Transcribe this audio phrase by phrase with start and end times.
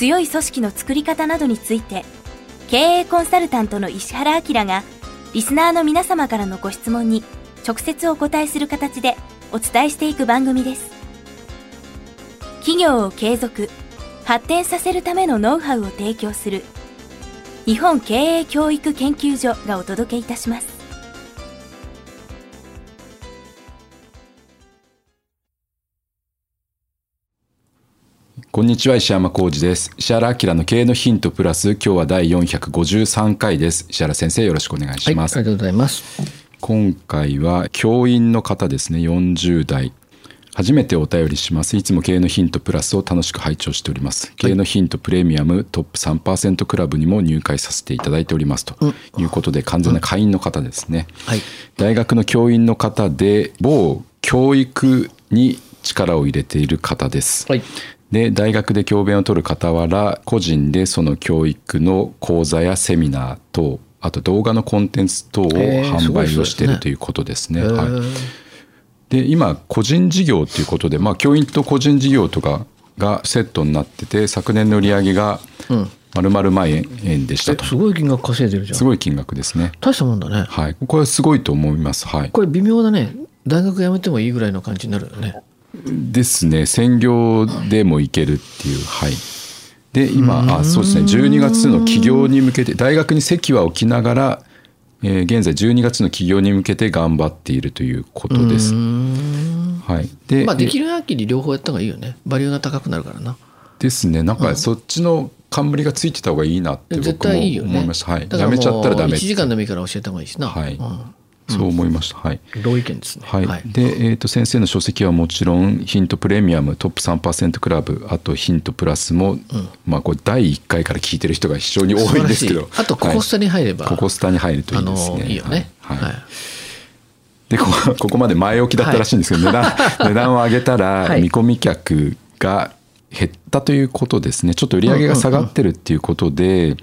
[0.00, 2.06] 強い組織の作り方などについて
[2.70, 4.82] 経営コンサルタントの石原明が
[5.34, 7.22] リスナーの皆様からのご質問に
[7.68, 9.18] 直接お答えする形で
[9.52, 10.90] お伝えしていく番組です。
[12.60, 13.68] 企業を継続
[14.24, 16.64] 発展させるためのノウハウを提供する
[17.66, 20.79] 日本経営教育研究所がお届けいたします。
[28.60, 29.90] こんにちは石山浩二です。
[29.96, 33.86] 石原明の経営のヒントプラス今日は第453回です。
[33.88, 36.22] 石原先生よろしくお願いします、はい、ありがとうございます。
[36.60, 38.98] 今回は教員の方ですね。
[38.98, 39.94] 40代。
[40.52, 41.74] 初めてお便りします。
[41.74, 44.30] いつも経営のヒントプラスを楽しく拝聴しております。
[44.36, 48.66] 経営のヒントプレミアムトップ3%クラブにも入会させていただいております。
[48.66, 48.76] と
[49.16, 51.40] いうことで完全な会員の方ですね、はい。
[51.78, 57.62] 大学の教員の方で某教育に力を入れている方です、はい
[58.10, 67.62] で大学で教鞭を取る傍ら個人でその教育の講座やセミナー等あと動画のコンテンツ等を販売をしているということですね。
[67.62, 67.70] はい。
[67.70, 68.50] えー
[69.10, 72.64] で今個人事業ということで、まあ、教員と個人事業とか
[72.96, 75.40] がセットになってて昨年の売り上げが
[76.14, 78.78] 丸々万円でしたと、えすごい金額稼いでるじゃん。
[78.78, 79.72] すごい金額ですね。
[79.80, 80.44] 大したもんだね。
[80.48, 82.06] はい、これはすごいと思います。
[82.06, 83.16] はい、これ微妙だね。
[83.46, 85.34] 大学辞めてもいいぐらいの感じになるよね
[85.74, 86.66] ですね。
[86.66, 88.84] 専業でもいけるっていう。
[88.84, 89.12] はい。
[89.92, 91.02] で今あそうですね。
[91.02, 94.42] 12月の起業に向けて大学に席は置きながら、
[95.02, 98.74] えー現在12月の起業に向けて頑張っているということです。
[98.74, 102.16] はい、で,、まあできる限り両方やった方がいいよね。
[102.26, 103.36] バリューが高くなるからな。
[103.78, 104.22] ですね。
[104.22, 110.48] なんかそっちの冠がついてた方がいいなって絶僕も思いました、はい、やめちゃったらダメ1時間でもいいから教えた方がいいしな。
[110.48, 111.14] はい、うん
[111.50, 112.18] そう思いました。
[112.18, 112.40] はい。
[112.62, 113.24] 同意見ですね。
[113.26, 113.46] はい。
[113.66, 119.38] で、えー、と先生の書籍はもちろんヒントプレミアムトップ3%クラブあとヒントプラスも、
[119.86, 122.68] まあこれ第1回から聞いてる人が非常に多いんですけど。
[122.76, 125.18] あとココスタに入れば、はいココスタに入るといあいですね。
[125.18, 125.70] のいいよね。
[125.80, 125.98] はい。
[125.98, 126.14] はい。
[127.50, 127.66] でこ
[128.08, 129.64] こまで前置きだったらしいんですけど、値段
[129.98, 131.22] 値段を上げたら はい。
[131.22, 132.72] 見込み客が
[133.10, 134.54] 減ったということですね。
[134.54, 136.76] ちょっと売り上げが下がってるっていうことで、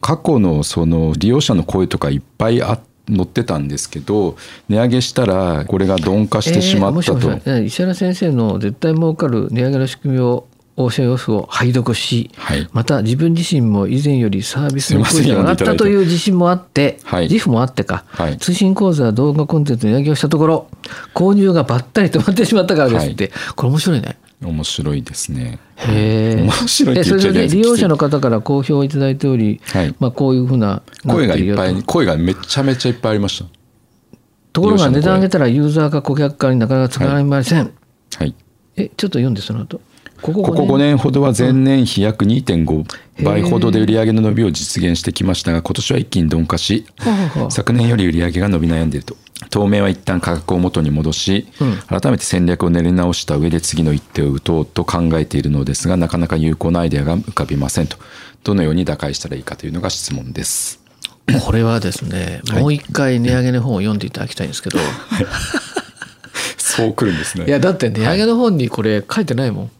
[0.00, 2.78] 過去のその利用者の声とかいっぱいあ
[3.08, 4.36] 載ってたんですけど
[4.68, 12.68] 値上げしたらこれが鈍化してしまったと、えー石原先生の絶対儲かる値上げの仕組みを応酬要素を拝読し、はい。
[12.72, 18.38] また自分自身も以前よりサービスのすいませんクオリティが上がったという自信もあって、はい自負もあってか、はい。
[18.38, 20.68] 通信講座動画コンテンツの値上げをしたところ
[21.14, 24.16] 購入がばったり止まってしまったからですって、これ面白いね。
[24.44, 25.58] 面白いですね。
[25.76, 26.42] へえ。
[26.42, 33.44] 面白いっ利用者の方から好評をいただいており、はいまあこういうふうな声がいっぱい声がめちゃめちゃいっぱいありまし
[34.52, 37.72] ところが値段上げたらユーザーが顧客化になかなかつながりません。
[38.10, 38.20] た。
[38.20, 38.34] はい。
[38.76, 39.80] えちょっと読んでその後。
[40.22, 42.86] ここここ5年ほどは前年比約2.5
[43.22, 46.86] 倍ほどで売上の伸びを実現してきましたが今年は一気に鈍化し
[47.50, 49.16] 昨年より売上が伸び悩んでいると
[49.50, 52.00] 当面は一旦価格を元に戻し、うん。
[52.00, 57.96] 改めて戦略を練り直した上で次の一手を打とうと考えているのですがなかなか有効なアイデアが浮かびませんと。
[58.44, 60.80] どのように打開したらいいかというのが質問です。
[61.44, 64.78] これはですね、もう一回値上げの本を読んでいただきたいんですけど、
[66.58, 67.46] そうくるんですね。
[67.46, 69.70] いやだって値上げの本にこれ書いてないもん。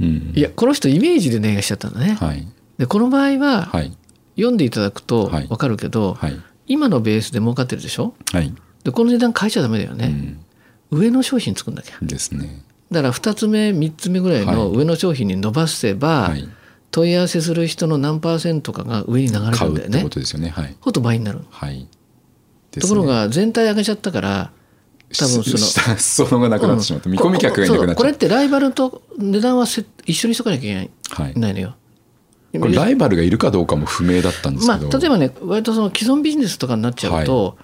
[0.00, 0.32] うん。
[0.34, 2.16] いやこの人イメージで値上げしちゃったんだね。
[2.20, 2.46] はい。
[2.78, 3.96] でこの場合ははい。
[4.36, 5.46] 読んでいただくとはい。
[5.48, 6.36] 分かるけど、はい。
[6.66, 8.14] 今のベースで儲かってるでしょ？
[8.32, 8.52] はい、
[8.84, 10.38] でこの値段変えちゃダメだよね、
[10.90, 11.96] うん、上の商品作んなきゃ。
[12.02, 12.62] ですね。
[12.90, 14.76] だから2つ目3つ目ぐらいのはい。
[14.78, 16.48] 上の商品に伸ばせば、はい、
[16.90, 20.02] 問い合わせする人の何パーセントかが上に流れるんだよね。
[20.02, 20.48] ことですよね。
[20.48, 20.76] はい。
[20.80, 21.86] ほと倍になる、はい。
[22.70, 24.52] ところが全体上げちゃったから
[25.16, 27.12] 多分そのの裾野がなくなってしまった、うん。
[27.12, 30.90] 見込み客がいなくなっちこれってライバルと値段はせ一緒にしとかなきゃいけない。
[31.10, 31.34] はい。
[31.38, 31.74] ないのよ。
[32.58, 37.58] これライバルがいるかどうかも不明だったんですまあ、けど、例えばね割とその既存ビジネスとかになっちゃうと、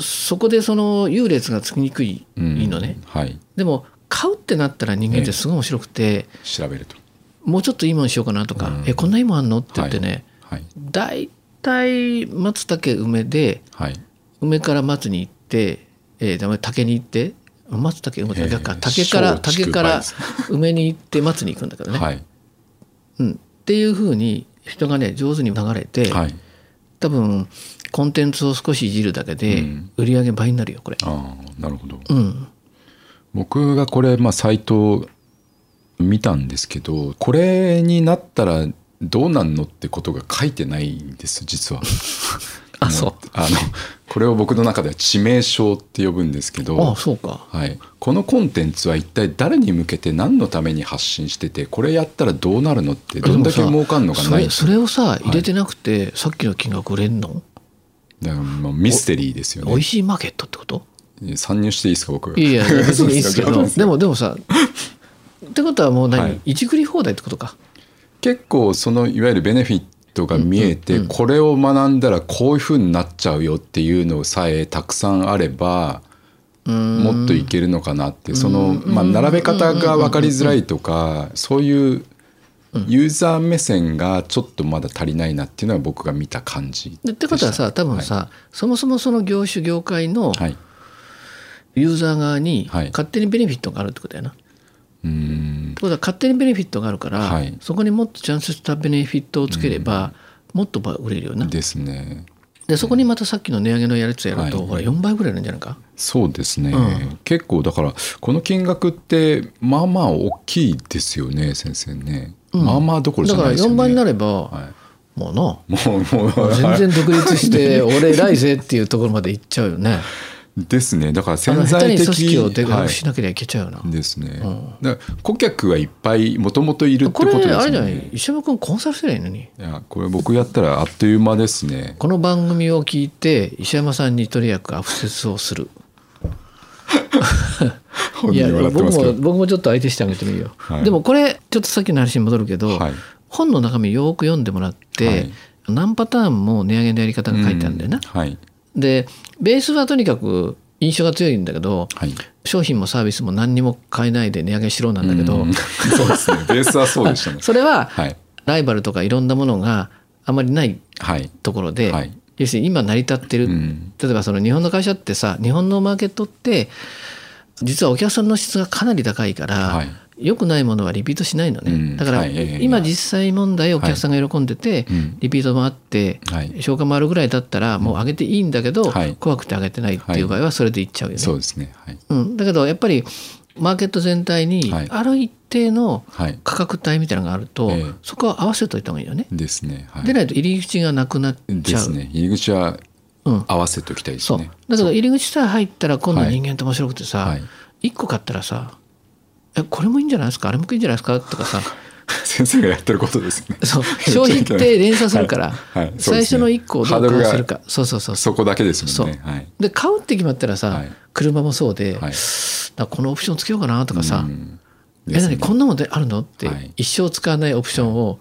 [0.00, 2.56] そこでその優劣がつきにくい,、うん。
[2.56, 3.38] いいのねはい。
[3.56, 6.96] でも買うってなったら人間ってすごい面白くて、調べると。
[7.44, 8.84] もうちょっといいものにしようかなとか、うん。
[8.86, 10.64] えこんないいもんあんのって言ってね、はい。
[10.78, 11.30] 大
[11.62, 13.94] 体松茸梅ではい。
[14.40, 15.86] 梅から松に行って、
[16.20, 17.34] えー、竹に行って
[17.68, 20.02] 松茸梅えー逆か竹から松竹竹から
[20.50, 22.22] 梅に行って松に行くんだけどね、はい。
[23.18, 26.34] うん、っていうふうに、人がね上手に流れて、はい。
[27.00, 27.48] 多分
[27.94, 29.90] コンテンツを少しいじるだけでうん。
[29.96, 30.96] 売り上げ倍になるよこれ。
[31.04, 32.00] ああなるほど。
[32.10, 32.48] うん、
[33.32, 35.06] 僕がこれまあサイト
[36.00, 38.66] 見たんですけどこれになったら
[39.00, 41.82] どうなんのってことが書いてないんです実は。
[42.80, 43.12] あそう。
[43.32, 43.56] あの
[44.08, 47.46] これを僕の中では致命傷って呼ぶんですけどあそうか。
[47.48, 54.50] はい、このコンテンツは一体誰に向けて何のために発信しててこれやったらどうなるのってどんだけ儲かんのかない。
[54.50, 57.40] それそれをさ入れてなくて、さっきの金額売れんの、
[58.24, 60.82] だからまあミステリーですよ美味ねしいマーケットってこと？
[61.36, 63.66] 参入していいですか僕いや いや別にいいですけど。
[63.66, 64.36] でもでもさ
[65.46, 66.40] ってことはもう何、はい。
[66.46, 67.54] いじくり放題ってことか？
[68.20, 69.82] 結構そのいわゆるベネフィッ
[70.14, 76.00] トが見えて、これを学んだらこういうふうになっちゃうよっていうのさえたくさんあれば
[76.64, 78.34] もっといけるのかなって。
[78.34, 82.04] その、まあ、並べ方が分かりづらいとかそういう
[82.86, 90.56] ユーザー目線がちょっとまだ足りないなっていうのは僕が見た感じでってことはさ多分さ、そもそもその業種業界のはい。
[91.76, 94.30] ユーザー側にはい勝手にベネフィットがあるってことやな。
[94.30, 94.32] っ
[95.04, 95.74] うーん。
[95.74, 97.56] てことは勝手にベネフィットがあるから、はい。
[97.60, 100.12] そこにもっとちゃんとしたベネフィットをつければ、
[100.52, 101.46] もっと売れるよな。
[101.46, 102.26] ですね
[102.66, 104.66] でそこにまたさっきの値上げのやつやると、はい。
[104.66, 105.76] ほら4倍ぐらいなんじゃないか？
[105.96, 107.18] そうですね、うん。
[107.24, 113.74] 結構だからこの金額ってまあまあ大きいですよね先生ね、まあまあどころじだからゃないですよね。
[113.74, 114.70] 4倍になれば、は
[115.14, 115.58] もうな。
[115.68, 120.00] い、もうもう全然独立して俺偉いぜっていうところまで行っちゃうよね。
[120.56, 121.12] ですね。
[121.12, 123.90] だから潜在的に組織をでしなければいけちゃうよな。
[123.90, 124.40] ですね、
[124.80, 128.08] だから顧客はいっぱいもともといるってこれことですよねあれじゃない？
[128.12, 129.40] 石山君コンサルすればいいのに。
[129.40, 131.96] いやこれ僕やったらあっという間ですね。
[131.98, 135.68] この番組を聞いて石山さんにとりあえずアクセスをする。
[138.32, 140.84] いや僕も僕もちょっと相手してあげてもいいよ、はい。
[140.84, 142.92] でもこれちょっとさっきの話に戻るけど、はい。
[143.28, 145.32] 本の中身よく読んでもらって、はい。
[145.66, 148.02] 何パターンも値上げのやり方が書いてあるんだよな、うん。
[148.20, 148.38] はい
[148.76, 149.06] で
[149.40, 152.14] ベースはとにかく印象が強いんだけど、はい。
[152.44, 155.54] 商品もサービスも何にも買えないで値上げしろなんだけど、うん。
[155.54, 156.36] そうですね。
[156.48, 157.38] ベースはそうでしたね。
[157.42, 158.16] それははい。
[158.44, 159.88] ライバルとかいろんなものが
[160.26, 161.30] あまりないはい。
[161.42, 162.12] ところで、はい。
[162.36, 163.92] 要するに今成り立ってる、うん。
[164.00, 166.68] 例えばその日本の会社ってさ日本のマーケットって
[167.62, 171.96] 実はお客さんの質がかなり高いから、はい良くないものはリピートしないのね、うん。
[171.96, 175.16] だから、今実際問題お客さんが喜んでて、うん。
[175.18, 176.62] リピートもあって、はい。
[176.62, 179.16] 消化もあるぐらいだったらもう上げていいんだけど、はい。
[179.16, 181.18] 怖くて上げてないっていう場合はそれでいっちゃうよね。
[181.18, 181.72] そうですね。
[181.84, 181.98] はい。
[182.08, 183.04] うん、だけどやっぱり
[183.58, 184.86] マーケット全体にはい。
[184.90, 186.38] ある一定のはい。
[186.44, 187.92] 価格帯みたいなのがあると、ええ。
[188.02, 189.26] そこは合わせといた方がいいよね。
[189.32, 189.88] ですね。
[189.90, 190.04] はい。
[190.04, 191.90] でないと入り口がなくなっちゃう。
[191.92, 192.78] 入り口は
[193.24, 193.44] うん。
[193.48, 194.38] 合わせておきたいですそう。
[194.38, 196.30] ねだけど入り口さえ入ったら今度はい。
[196.30, 197.42] 人間って面白くてさ、はい。
[197.82, 198.78] 一1個買ったらさ
[199.56, 200.48] 「えこれもいいんじゃないですか？
[200.48, 201.60] あれもいいんじゃないですか?」とかさ。
[202.24, 203.56] 先生がやってることですね。
[203.62, 203.82] そう。
[204.04, 205.84] 消費って連鎖するから、はい。
[205.84, 205.92] はい。
[205.92, 205.94] ね。
[205.98, 207.60] 最初の1個をどう買わせるか。
[207.66, 208.16] そうそうそう。
[208.16, 209.22] そこだけですそうもんね。
[209.24, 209.46] はい。
[209.58, 210.92] で買うって決まったらさ、はい。
[211.14, 211.98] 車もそうで、
[212.90, 214.58] このオプションつけようかなとかさ、うん。
[215.08, 215.38] え何？
[215.38, 216.20] こんなもんであるの？
[216.20, 216.72] って、はい。
[216.76, 218.18] 一生使わないオプションを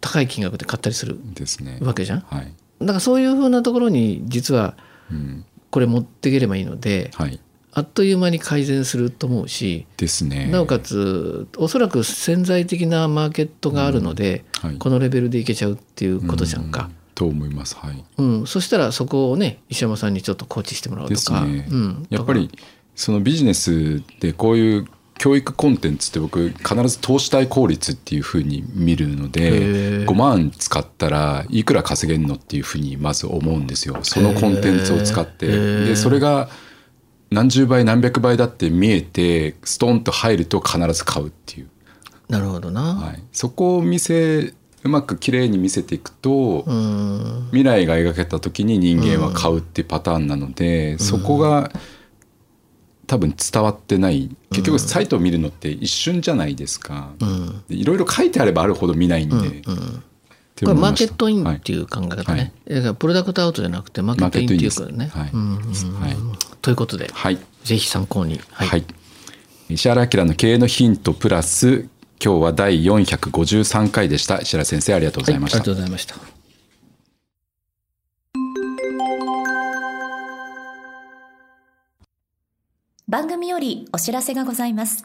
[0.00, 1.78] 高い金額で買ったりするですね。
[1.80, 2.20] わけじゃん？
[2.30, 2.52] はい。
[2.80, 4.76] だからそういうふうなところに実は
[5.10, 5.44] うん。
[5.70, 7.40] これ持っていければいいのではい
[7.72, 10.46] あっという間に改善すると思うしですね。
[10.46, 14.76] なおかつおそらく潜在的なマーケットがあるので、はい。
[14.76, 16.84] このレベルでいけちゃうっていうことじゃんか。
[16.84, 16.94] うん。
[17.14, 17.76] と思います。
[17.76, 18.04] はい。
[18.18, 18.46] うん。
[18.46, 21.66] そしたらそこをね石山さんにちょっとコーチしてもらうとか、ね。
[21.70, 22.50] うん、やっぱり
[22.96, 24.86] そのビジネスでこういう
[25.20, 33.98] 教育コンテンツって僕必ず投資対効率っていうふうに見るのへでー5万使ったらいくら稼げるのっていうふうにまず思うんですよ。
[34.02, 35.46] そのコンテンツを使って。
[35.84, 36.48] でそれが
[37.30, 41.68] 何十倍何百倍だって見えてストンと入ると必ず買うっていう、
[42.28, 42.94] なるほどな。
[42.94, 47.48] はい、そこを見せうまく綺麗に見せていくと、うん。
[47.50, 51.70] 未来が描けた時に人間は買うっていうパターンなので、そこが
[53.06, 54.34] 多分伝わってない。
[54.50, 57.12] 結局サイトを見るのって一瞬じゃないですか、
[57.68, 59.62] いろいろ書いてあればあるほど見ないんで、う
[60.60, 62.40] これマーケットインはいっていう考え方はい。
[62.40, 65.10] ね、だからプロダクトアウトじゃなくてマーケットインっていうことね。
[65.14, 65.86] マーケットインです。
[65.86, 66.16] うんうんうんはい
[66.62, 68.40] ということで、はいぜひ参考に。
[68.52, 68.84] ははい、
[69.68, 71.88] 石原明の経営のヒントプラス
[72.22, 76.40] 今日は第453回でした石原先生ありがとうございました、はいありがとうございました。
[83.08, 85.04] 番組よりお知らせがございます。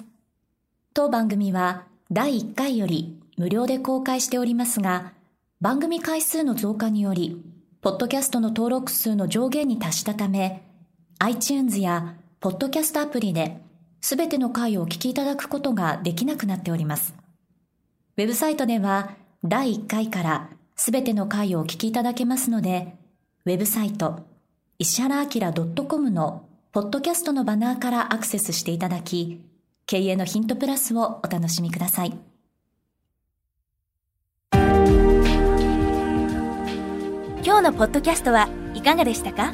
[0.93, 5.13] 当番組は第1回より無料で公開しておりますが、
[5.59, 7.41] 番組回数の増加により、
[7.81, 10.61] ポッドキャストの登録数の上限に達したため、
[11.19, 13.61] iTunes やポッドキャストアプリで、
[14.01, 17.15] すべての回をお聞きいただくことができなくなっております。
[18.17, 19.11] ウェブサイトでは、
[19.43, 22.95] 第1回からすべての回をお聞きいただけますので、
[23.45, 24.25] ウェブサイト、
[24.77, 25.29] 石原明
[25.87, 29.41] .com のポッドキャストのバナーからアクセスしていただき、
[29.85, 32.17] 経営のヒントプラスをお楽しみください。
[37.43, 39.53] 今日のポッドキャストはいかがでしたか？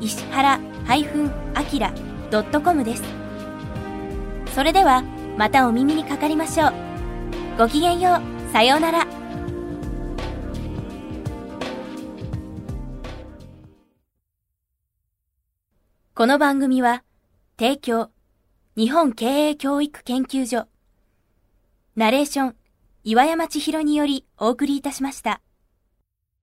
[0.00, 3.02] 石原 -akira.com です。
[4.54, 5.02] それでは
[5.36, 6.72] またお耳にかかりましょう。
[7.58, 8.52] ごきげんよう。
[8.52, 9.06] さようなら。
[16.14, 17.04] この番組は、
[17.56, 18.10] 提供、
[18.76, 20.66] 日本経営教育研究所、
[21.94, 22.56] ナレーション、
[23.04, 25.40] 岩山千尋によりお送りいたしました。